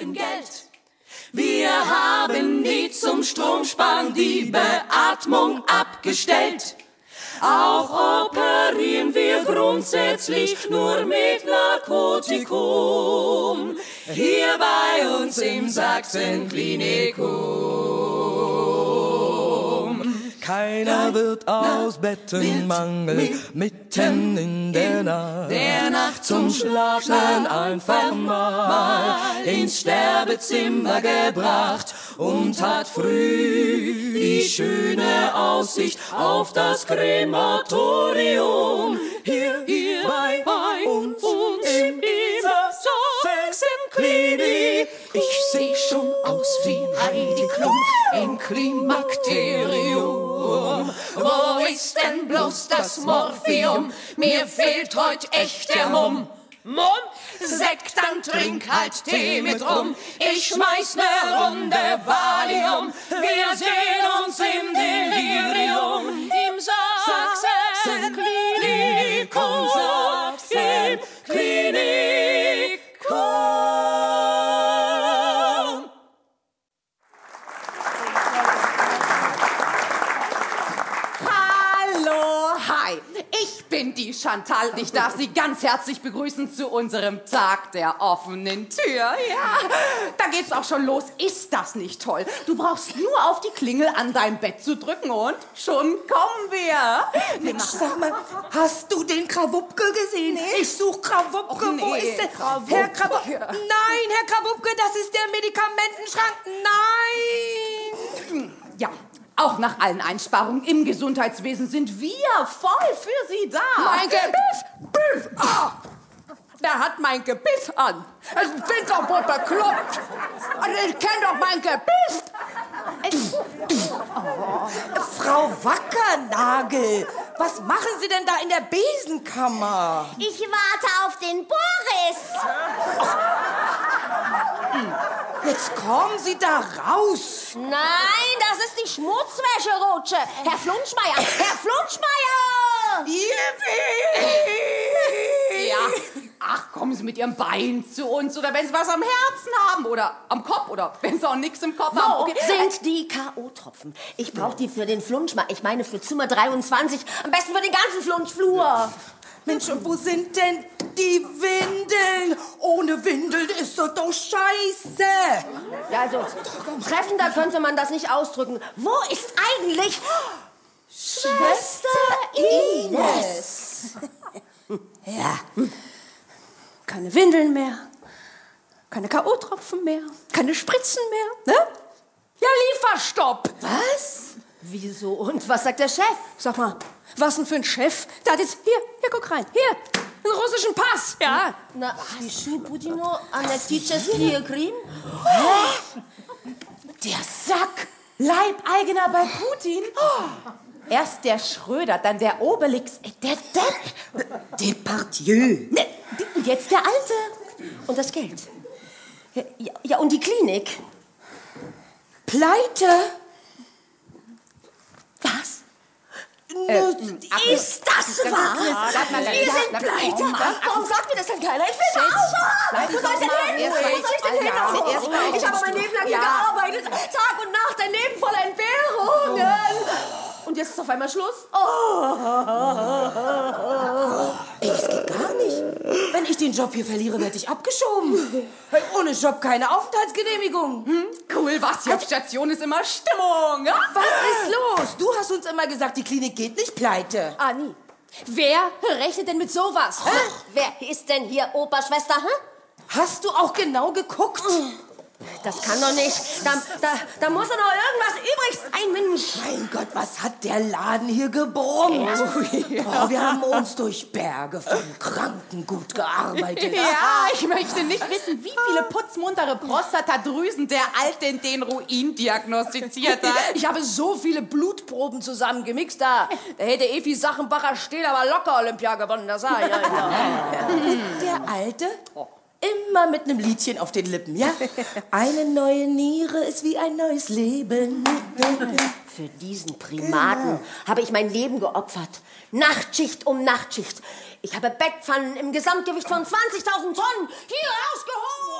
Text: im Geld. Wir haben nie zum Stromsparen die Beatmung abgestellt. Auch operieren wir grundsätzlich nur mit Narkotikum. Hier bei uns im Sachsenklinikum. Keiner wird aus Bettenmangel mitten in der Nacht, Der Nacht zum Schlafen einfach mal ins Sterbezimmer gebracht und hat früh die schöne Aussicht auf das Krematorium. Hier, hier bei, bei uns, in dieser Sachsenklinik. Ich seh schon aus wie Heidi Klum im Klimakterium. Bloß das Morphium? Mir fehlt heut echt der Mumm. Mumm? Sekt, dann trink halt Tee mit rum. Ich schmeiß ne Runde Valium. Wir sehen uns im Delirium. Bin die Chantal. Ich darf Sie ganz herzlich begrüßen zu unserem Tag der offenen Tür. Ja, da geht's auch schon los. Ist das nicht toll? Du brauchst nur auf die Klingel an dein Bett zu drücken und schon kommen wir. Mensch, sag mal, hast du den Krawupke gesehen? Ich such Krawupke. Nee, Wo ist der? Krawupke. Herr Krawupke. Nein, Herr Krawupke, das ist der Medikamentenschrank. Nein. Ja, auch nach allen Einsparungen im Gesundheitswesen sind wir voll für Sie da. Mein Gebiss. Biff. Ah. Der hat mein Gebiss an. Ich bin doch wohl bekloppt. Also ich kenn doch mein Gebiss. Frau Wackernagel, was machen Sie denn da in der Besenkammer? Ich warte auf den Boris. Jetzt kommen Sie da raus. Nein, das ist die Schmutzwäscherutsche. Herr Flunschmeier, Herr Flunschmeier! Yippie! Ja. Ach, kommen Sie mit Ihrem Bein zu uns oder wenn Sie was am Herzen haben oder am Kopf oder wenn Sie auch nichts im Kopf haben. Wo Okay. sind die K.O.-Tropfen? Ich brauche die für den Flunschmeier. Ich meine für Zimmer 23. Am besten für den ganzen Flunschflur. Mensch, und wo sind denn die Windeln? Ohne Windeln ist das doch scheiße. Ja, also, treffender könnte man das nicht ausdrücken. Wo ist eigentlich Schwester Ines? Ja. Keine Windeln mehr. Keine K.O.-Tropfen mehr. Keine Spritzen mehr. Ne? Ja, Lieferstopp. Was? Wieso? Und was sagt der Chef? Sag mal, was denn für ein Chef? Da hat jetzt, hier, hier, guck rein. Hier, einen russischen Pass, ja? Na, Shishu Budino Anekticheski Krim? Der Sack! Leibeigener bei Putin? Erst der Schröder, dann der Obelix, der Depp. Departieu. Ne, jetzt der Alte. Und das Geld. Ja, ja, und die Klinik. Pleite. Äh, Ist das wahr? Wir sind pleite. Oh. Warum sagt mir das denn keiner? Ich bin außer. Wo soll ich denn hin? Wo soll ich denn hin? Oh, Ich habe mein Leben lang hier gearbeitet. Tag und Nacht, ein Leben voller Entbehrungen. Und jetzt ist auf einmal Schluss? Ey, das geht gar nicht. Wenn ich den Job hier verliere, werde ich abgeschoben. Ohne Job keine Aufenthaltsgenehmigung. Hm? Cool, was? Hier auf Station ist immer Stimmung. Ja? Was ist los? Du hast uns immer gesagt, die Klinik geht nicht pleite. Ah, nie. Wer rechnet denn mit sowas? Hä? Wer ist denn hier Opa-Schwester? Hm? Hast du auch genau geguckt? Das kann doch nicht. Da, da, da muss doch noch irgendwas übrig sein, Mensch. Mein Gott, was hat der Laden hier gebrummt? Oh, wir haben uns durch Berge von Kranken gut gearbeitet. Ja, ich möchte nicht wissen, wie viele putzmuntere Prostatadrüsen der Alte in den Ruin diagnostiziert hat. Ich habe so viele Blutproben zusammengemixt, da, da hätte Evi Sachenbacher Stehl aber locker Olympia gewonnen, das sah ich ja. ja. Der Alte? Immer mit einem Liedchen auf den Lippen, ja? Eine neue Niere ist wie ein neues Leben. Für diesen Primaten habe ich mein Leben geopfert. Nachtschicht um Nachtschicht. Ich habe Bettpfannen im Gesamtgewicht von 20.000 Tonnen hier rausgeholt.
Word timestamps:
im 0.00 0.12
Geld. 0.12 0.66
Wir 1.32 1.70
haben 1.70 2.62
nie 2.62 2.90
zum 2.90 3.22
Stromsparen 3.22 4.12
die 4.14 4.50
Beatmung 4.50 5.62
abgestellt. 5.66 6.74
Auch 7.40 8.28
operieren 8.30 9.14
wir 9.14 9.44
grundsätzlich 9.44 10.68
nur 10.70 11.04
mit 11.04 11.44
Narkotikum. 11.44 13.76
Hier 14.06 14.58
bei 14.58 15.06
uns 15.18 15.36
im 15.38 15.68
Sachsenklinikum. 15.68 17.85
Keiner 20.46 21.12
wird 21.12 21.48
aus 21.48 21.98
Bettenmangel 21.98 23.30
mitten 23.52 24.38
in 24.38 24.72
der 24.72 25.02
Nacht, 25.02 25.50
Der 25.50 25.90
Nacht 25.90 26.24
zum 26.24 26.48
Schlafen 26.50 27.48
einfach 27.48 28.14
mal 28.14 29.16
ins 29.44 29.80
Sterbezimmer 29.80 31.00
gebracht 31.00 31.92
und 32.16 32.62
hat 32.62 32.86
früh 32.86 34.12
die 34.14 34.42
schöne 34.42 35.34
Aussicht 35.34 35.98
auf 36.16 36.52
das 36.52 36.86
Krematorium. 36.86 39.00
Hier, 39.24 39.64
hier 39.66 40.04
bei, 40.04 40.44
bei 40.44 40.88
uns, 40.88 41.24
in 41.64 42.00
dieser 42.00 42.70
Sachsenklinik. 43.90 44.88
Ich 45.12 45.40
seh 45.50 45.74
schon 45.88 46.12
aus 46.24 46.58
wie 46.64 46.86
Heidi 47.02 47.48
Klum 47.48 47.76
im 48.22 48.38
Klimakterium. 48.38 49.55
Bloß 52.46 52.68
das 52.68 52.98
Morphium? 52.98 53.92
Mir 54.16 54.46
fehlt 54.46 54.94
heut 54.94 55.26
echt 55.32 55.74
der 55.74 55.88
Mumm. 55.88 56.28
Mumm? 56.62 56.84
Sekt, 57.40 57.94
dann 57.96 58.22
trink 58.22 58.68
halt 58.70 59.04
Tee 59.04 59.42
mit 59.42 59.60
rum. 59.68 59.96
Ich 60.20 60.46
schmeiß 60.46 60.94
ne 60.94 61.02
Runde 61.38 62.00
Valium. 62.04 62.92
Wir 63.08 63.56
sehen 63.56 64.06
uns 64.24 64.38
im 64.38 64.74
Delirium. 64.74 64.95
Bin 83.68 83.94
die 83.94 84.12
Chantal. 84.12 84.72
Ich 84.76 84.92
darf 84.92 85.16
Sie 85.16 85.28
ganz 85.28 85.62
herzlich 85.62 86.00
begrüßen 86.00 86.52
zu 86.54 86.68
unserem 86.68 87.24
Tag 87.26 87.72
der 87.72 88.00
offenen 88.00 88.68
Tür. 88.68 88.94
Ja, 88.96 89.58
da 90.18 90.26
geht's 90.28 90.52
auch 90.52 90.64
schon 90.64 90.84
los. 90.84 91.04
Ist 91.18 91.52
das 91.52 91.74
nicht 91.74 92.02
toll? 92.02 92.24
Du 92.46 92.56
brauchst 92.56 92.96
nur 92.96 93.30
auf 93.30 93.40
die 93.40 93.50
Klingel 93.50 93.88
an 93.88 94.12
dein 94.12 94.38
Bett 94.38 94.62
zu 94.62 94.76
drücken 94.76 95.10
und 95.10 95.36
schon 95.54 95.96
kommen 96.06 96.50
wir. 96.50 97.40
Mensch, 97.40 97.64
sag 97.64 97.98
mal, 97.98 98.12
hast 98.50 98.92
du 98.92 99.02
den 99.04 99.26
Krawupke 99.28 99.84
gesehen? 99.92 100.38
Ich 100.60 100.76
such 100.76 101.00
Krawupke. 101.02 101.72
Nee, 101.72 101.82
Wo 101.82 101.94
ist 101.94 102.18
der? 102.18 102.28
Krawupke. 102.28 102.74
Herr 102.74 102.88
Krawupke. 102.88 103.38
Nein, 103.38 104.10
Herr 104.10 104.26
Krawupke, 104.26 104.70
das 104.76 104.96
ist 104.96 105.12
der 105.14 105.30
Medikamentenschrank. 105.32 106.36
Nein. 108.30 108.52
Ja, 108.78 108.90
auch 109.36 109.58
nach 109.58 109.78
allen 109.78 110.00
Einsparungen 110.00 110.64
im 110.64 110.84
Gesundheitswesen 110.84 111.68
sind 111.68 112.00
wir 112.00 112.46
voll 112.46 112.94
für 112.94 113.28
Sie 113.28 113.50
da. 113.50 113.60
Mein 113.84 114.08
Gebiss. 114.08 114.64
Biff. 114.92 115.30
Ah. 115.36 115.72
Der 116.62 116.78
hat 116.78 116.98
mein 116.98 117.22
Gebiss 117.22 117.70
an. 117.76 118.04
Ich 118.32 118.62
bin 118.64 118.86
doch 118.88 119.08
wohl 119.08 119.22
bekloppt. 119.22 120.00
Also 120.58 120.76
ich 120.88 120.98
kenn 120.98 121.20
doch 121.20 121.34
mein 121.38 121.60
Gebiss. 121.60 122.22
Frau 125.18 125.50
Wackernagel, 125.62 127.06
was 127.38 127.60
machen 127.60 128.00
Sie 128.00 128.08
denn 128.08 128.24
da 128.24 128.36
in 128.42 128.48
der 128.48 128.62
Besenkammer? 128.62 130.06
Ich 130.18 130.40
warte 130.40 131.06
auf 131.06 131.16
den 131.18 131.46
Boris. 131.46 132.18
Jetzt 135.46 135.74
kommen 135.76 136.18
Sie 136.18 136.36
da 136.38 136.58
raus. 136.86 137.50
Nein, 137.54 137.70
das 138.40 138.58
ist 138.66 138.74
die 138.84 138.88
Schmutzwäscherutsche. 138.88 140.16
Herr 140.44 140.58
Flunschmeier, 140.58 141.14
Herr 141.16 141.56
Flunschmeier! 141.56 143.06
Yippie! 144.26 145.68
Ja. 145.68 145.76
Ach, 146.40 146.72
kommen 146.72 146.94
Sie 146.94 147.02
mit 147.02 147.18
Ihrem 147.18 147.34
Bein 147.34 147.84
zu 147.92 148.06
uns 148.06 148.36
oder 148.38 148.52
wenn 148.54 148.66
Sie 148.66 148.72
was 148.72 148.88
am 148.88 149.02
Herzen 149.02 149.52
haben 149.68 149.84
oder 149.86 150.16
am 150.28 150.44
Kopf 150.44 150.68
oder 150.68 150.92
wenn 151.00 151.18
Sie 151.18 151.28
auch 151.28 151.34
nichts 151.36 151.62
im 151.62 151.76
Kopf 151.76 151.96
haben. 151.96 152.12
Wo 152.26 152.30
Okay. 152.30 152.34
sind 152.46 152.84
die 152.84 153.08
K.O.-Tropfen? 153.08 153.94
Ich 154.16 154.32
brauche 154.32 154.56
die 154.56 154.68
für 154.68 154.86
den 154.86 155.00
Flunschmeier. 155.00 155.46
Ich 155.48 155.62
meine 155.62 155.84
für 155.84 156.00
Zimmer 156.00 156.26
23. 156.26 157.00
Am 157.24 157.30
besten 157.30 157.54
für 157.54 157.60
den 157.62 157.72
ganzen 157.72 158.02
Flunschflur. 158.02 158.92
Mensch, 159.44 159.68
und 159.68 159.84
wo 159.84 159.94
sind 159.94 160.36
denn 160.36 160.64
die 160.98 161.24
Windeln? 161.24 162.38
Ohne 162.60 163.04
Windeln 163.04 163.48
ist 163.50 163.78
das 163.78 163.94
doch 163.94 164.12
scheiße. 164.12 165.02
Ja, 165.90 166.00
also, 166.02 166.24
treffender 166.86 167.30
könnte 167.30 167.60
man 167.60 167.76
das 167.76 167.90
nicht 167.90 168.10
ausdrücken. 168.10 168.60
Wo 168.76 168.94
ist 169.10 169.32
eigentlich 169.36 170.00
Schwester 170.90 171.88
Ines? 172.34 173.92
Ja. 175.06 175.38
Keine 176.84 177.14
Windeln 177.14 177.52
mehr. 177.52 177.78
Keine 178.90 179.08
K.O.-Tropfen 179.08 179.84
mehr. 179.84 180.00
Keine 180.32 180.52
Spritzen 180.52 181.02
mehr. 181.10 181.54
Ne? 181.54 181.66
Ja, 182.40 182.48
Lieferstopp. 182.72 183.48
Was? 183.60 184.34
Wieso? 184.62 185.12
Und 185.12 185.48
was 185.48 185.62
sagt 185.62 185.78
der 185.78 185.88
Chef? 185.88 186.04
Sag 186.38 186.58
mal, 186.58 186.76
was 187.16 187.36
denn 187.36 187.46
für 187.46 187.54
ein 187.54 187.64
Chef? 187.64 188.06
Da 188.24 188.32
hat 188.32 188.40
jetzt, 188.40 188.58
hier, 188.64 188.80
hier, 189.00 189.10
guck 189.10 189.30
rein. 189.30 189.46
Hier, 189.52 189.76
einen 190.30 190.40
russischen 190.40 190.74
Pass, 190.74 191.16
ja? 191.20 191.54
Na, 191.74 191.96
Shishu 192.20 192.58
Budino 192.60 193.18
Anekticheski 193.32 194.42
Krim? 194.46 194.74
Der 197.04 197.18
Sack! 197.22 197.88
Leibeigener 198.18 199.08
bei 199.10 199.26
Putin? 199.26 199.82
Erst 200.88 201.24
der 201.24 201.38
Schröder, 201.38 201.98
dann 201.98 202.18
der 202.18 202.40
Obelix, 202.40 203.00
der 203.22 203.36
Depp. 203.36 204.28
Departieu. 204.60 205.66
Ne, 205.70 205.86
jetzt 206.44 206.70
der 206.70 206.78
Alte. 206.78 207.68
Und 207.86 207.98
das 207.98 208.12
Geld. 208.12 208.40
Ja, 209.34 209.72
ja, 209.82 209.98
und 209.98 210.12
die 210.12 210.20
Klinik. 210.20 210.78
Pleite. 212.24 212.88
Äh, 216.68 217.52
Ist 217.54 217.82
das 217.86 218.24
wahr? 218.32 218.56
Wir 218.58 219.52
sind 219.52 219.70
pleite. 219.78 220.22
Oh. 220.22 220.66
Warum 220.66 220.84
sagt 220.86 221.08
mir 221.08 221.16
das 221.16 221.26
denn 221.26 221.40
keiner? 221.40 221.64
Ich 221.64 221.76
bin 221.76 222.02
außer. 222.02 222.44
Wo 222.88 222.98
soll 222.98 223.10
ich 223.14 223.18
denn 223.20 223.30
hin? 223.56 223.70
Wo 223.70 223.74
soll 223.76 224.14
ich 224.16 224.22
denn 224.22 224.38
hin? 224.42 224.52
Oh, 224.56 225.36
Ich 225.36 225.46
habe 225.46 225.58
mein 225.64 225.74
Leben 225.74 225.94
lang 225.94 226.06
hier 226.06 226.18
gearbeitet. 226.18 226.84
Tag 226.84 227.36
und 227.44 227.52
Nacht, 227.52 227.80
ein 227.80 227.92
Leben 227.92 228.18
voller 228.20 228.42
Entbehrungen. 228.44 229.52
Und 230.46 230.56
jetzt 230.56 230.70
ist 230.70 230.80
auf 230.80 230.88
einmal 230.90 231.08
Schluss? 231.08 231.46
Ey, 234.60 234.68
das 234.68 234.88
geht 234.88 235.06
gar 235.06 235.34
nicht. 235.34 236.12
Wenn 236.12 236.24
ich 236.24 236.36
den 236.36 236.52
Job 236.52 236.72
hier 236.74 236.84
verliere, 236.84 237.20
werde 237.20 237.36
ich 237.36 237.48
abgeschoben. 237.48 238.48
Ohne 238.98 239.10
Job 239.12 239.40
keine 239.40 239.70
Aufenthaltsgenehmigung. 239.76 240.84
Hm? 240.86 241.04
Cool, 241.46 241.62
was? 241.62 241.84
Hier 241.84 241.94
auf 241.94 242.02
Station 242.02 242.50
ist 242.50 242.60
immer 242.60 242.82
Stimmung. 242.82 243.64
Ja? 243.64 243.80
Was 243.94 244.04
ist 244.04 244.52
los? 244.52 244.96
Du 244.98 245.14
hast 245.16 245.30
uns 245.30 245.46
immer 245.46 245.66
gesagt, 245.68 245.96
die 245.96 246.02
Klinik 246.02 246.34
geht 246.34 246.56
nicht 246.56 246.74
pleite. 246.74 247.36
Ah, 247.38 247.52
nie. 247.52 247.72
Wer 248.26 248.58
rechnet 248.98 249.28
denn 249.28 249.38
mit 249.38 249.52
sowas? 249.52 250.04
Hä? 250.04 250.10
Wer 250.52 250.90
ist 250.90 251.08
denn 251.08 251.26
hier 251.26 251.48
Opa-Schwester? 251.52 252.16
Hm? 252.16 252.28
Hast 252.88 253.24
du 253.24 253.30
auch 253.30 253.52
genau 253.52 253.92
geguckt? 253.92 254.42
Das 255.42 255.62
kann 255.62 255.80
doch 255.80 255.92
nicht. 255.92 256.16
Da, 256.44 256.54
da, 256.80 256.88
da 257.20 257.30
muss 257.30 257.48
doch 257.48 257.56
noch 257.56 257.72
irgendwas 257.72 258.16
übrig 258.20 258.58
sein, 258.72 258.92
Mensch. 258.92 259.22
Mein 259.44 259.70
Gott, 259.72 259.88
was 259.92 260.22
hat 260.22 260.42
der 260.44 260.60
Laden 260.60 261.08
hier 261.08 261.28
gebrummt? 261.28 262.08
Oh, 262.18 263.08
wir 263.08 263.20
haben 263.20 263.42
uns 263.42 263.74
durch 263.76 264.10
Berge 264.10 264.60
von 264.60 264.82
Kranken 264.98 265.66
gut 265.66 265.94
gearbeitet. 265.94 266.74
Ja, 266.74 267.28
ich 267.32 267.46
möchte 267.46 267.82
nicht 267.84 268.08
wissen, 268.10 268.42
wie 268.42 268.52
viele 268.66 268.82
putzmuntere 268.84 269.56
Prostatadrüsen 269.56 270.68
der 270.68 270.82
Alte 271.02 271.26
in 271.26 271.40
den 271.40 271.62
Ruin 271.62 272.14
diagnostiziert 272.14 273.22
hat. 273.22 273.54
Ich 273.54 273.66
habe 273.66 273.82
so 273.82 274.16
viele 274.16 274.42
Blutproben 274.42 275.22
zusammengemixt, 275.22 276.00
da, 276.00 276.28
da 276.58 276.64
hätte 276.64 276.84
Evi 276.88 277.14
Sachenbacher 277.14 277.76
Stehl 277.76 278.04
aber 278.04 278.28
locker 278.28 278.58
Olympia 278.58 278.94
gewonnen, 278.94 279.28
das 279.28 279.42
sah 279.42 279.60
ich 279.60 279.68
ja. 279.68 279.80
ja. 279.80 280.68
Der 281.20 281.48
Alte? 281.48 281.86
Immer 282.66 283.06
mit 283.08 283.24
einem 283.24 283.38
Liedchen 283.38 283.78
auf 283.78 283.92
den 283.92 284.06
Lippen, 284.06 284.36
ja? 284.36 284.48
Eine 285.10 285.44
neue 285.44 285.86
Niere 285.86 286.44
ist 286.44 286.64
wie 286.64 286.78
ein 286.78 286.96
neues 286.96 287.28
Leben. 287.28 288.04
Für 289.14 289.28
diesen 289.40 289.78
Primaten 289.78 290.60
habe 290.86 291.00
ich 291.00 291.10
mein 291.10 291.30
Leben 291.30 291.60
geopfert. 291.60 292.20
Nachtschicht 292.52 293.26
um 293.26 293.44
Nachtschicht. 293.44 294.02
Ich 294.42 294.54
habe 294.54 294.70
Bettpfannen 294.70 295.36
im 295.36 295.52
Gesamtgewicht 295.52 296.08
von 296.08 296.18
20.000 296.18 296.24
Tonnen 296.82 297.28
hier 297.28 297.68
rausgeholt. 297.92 298.55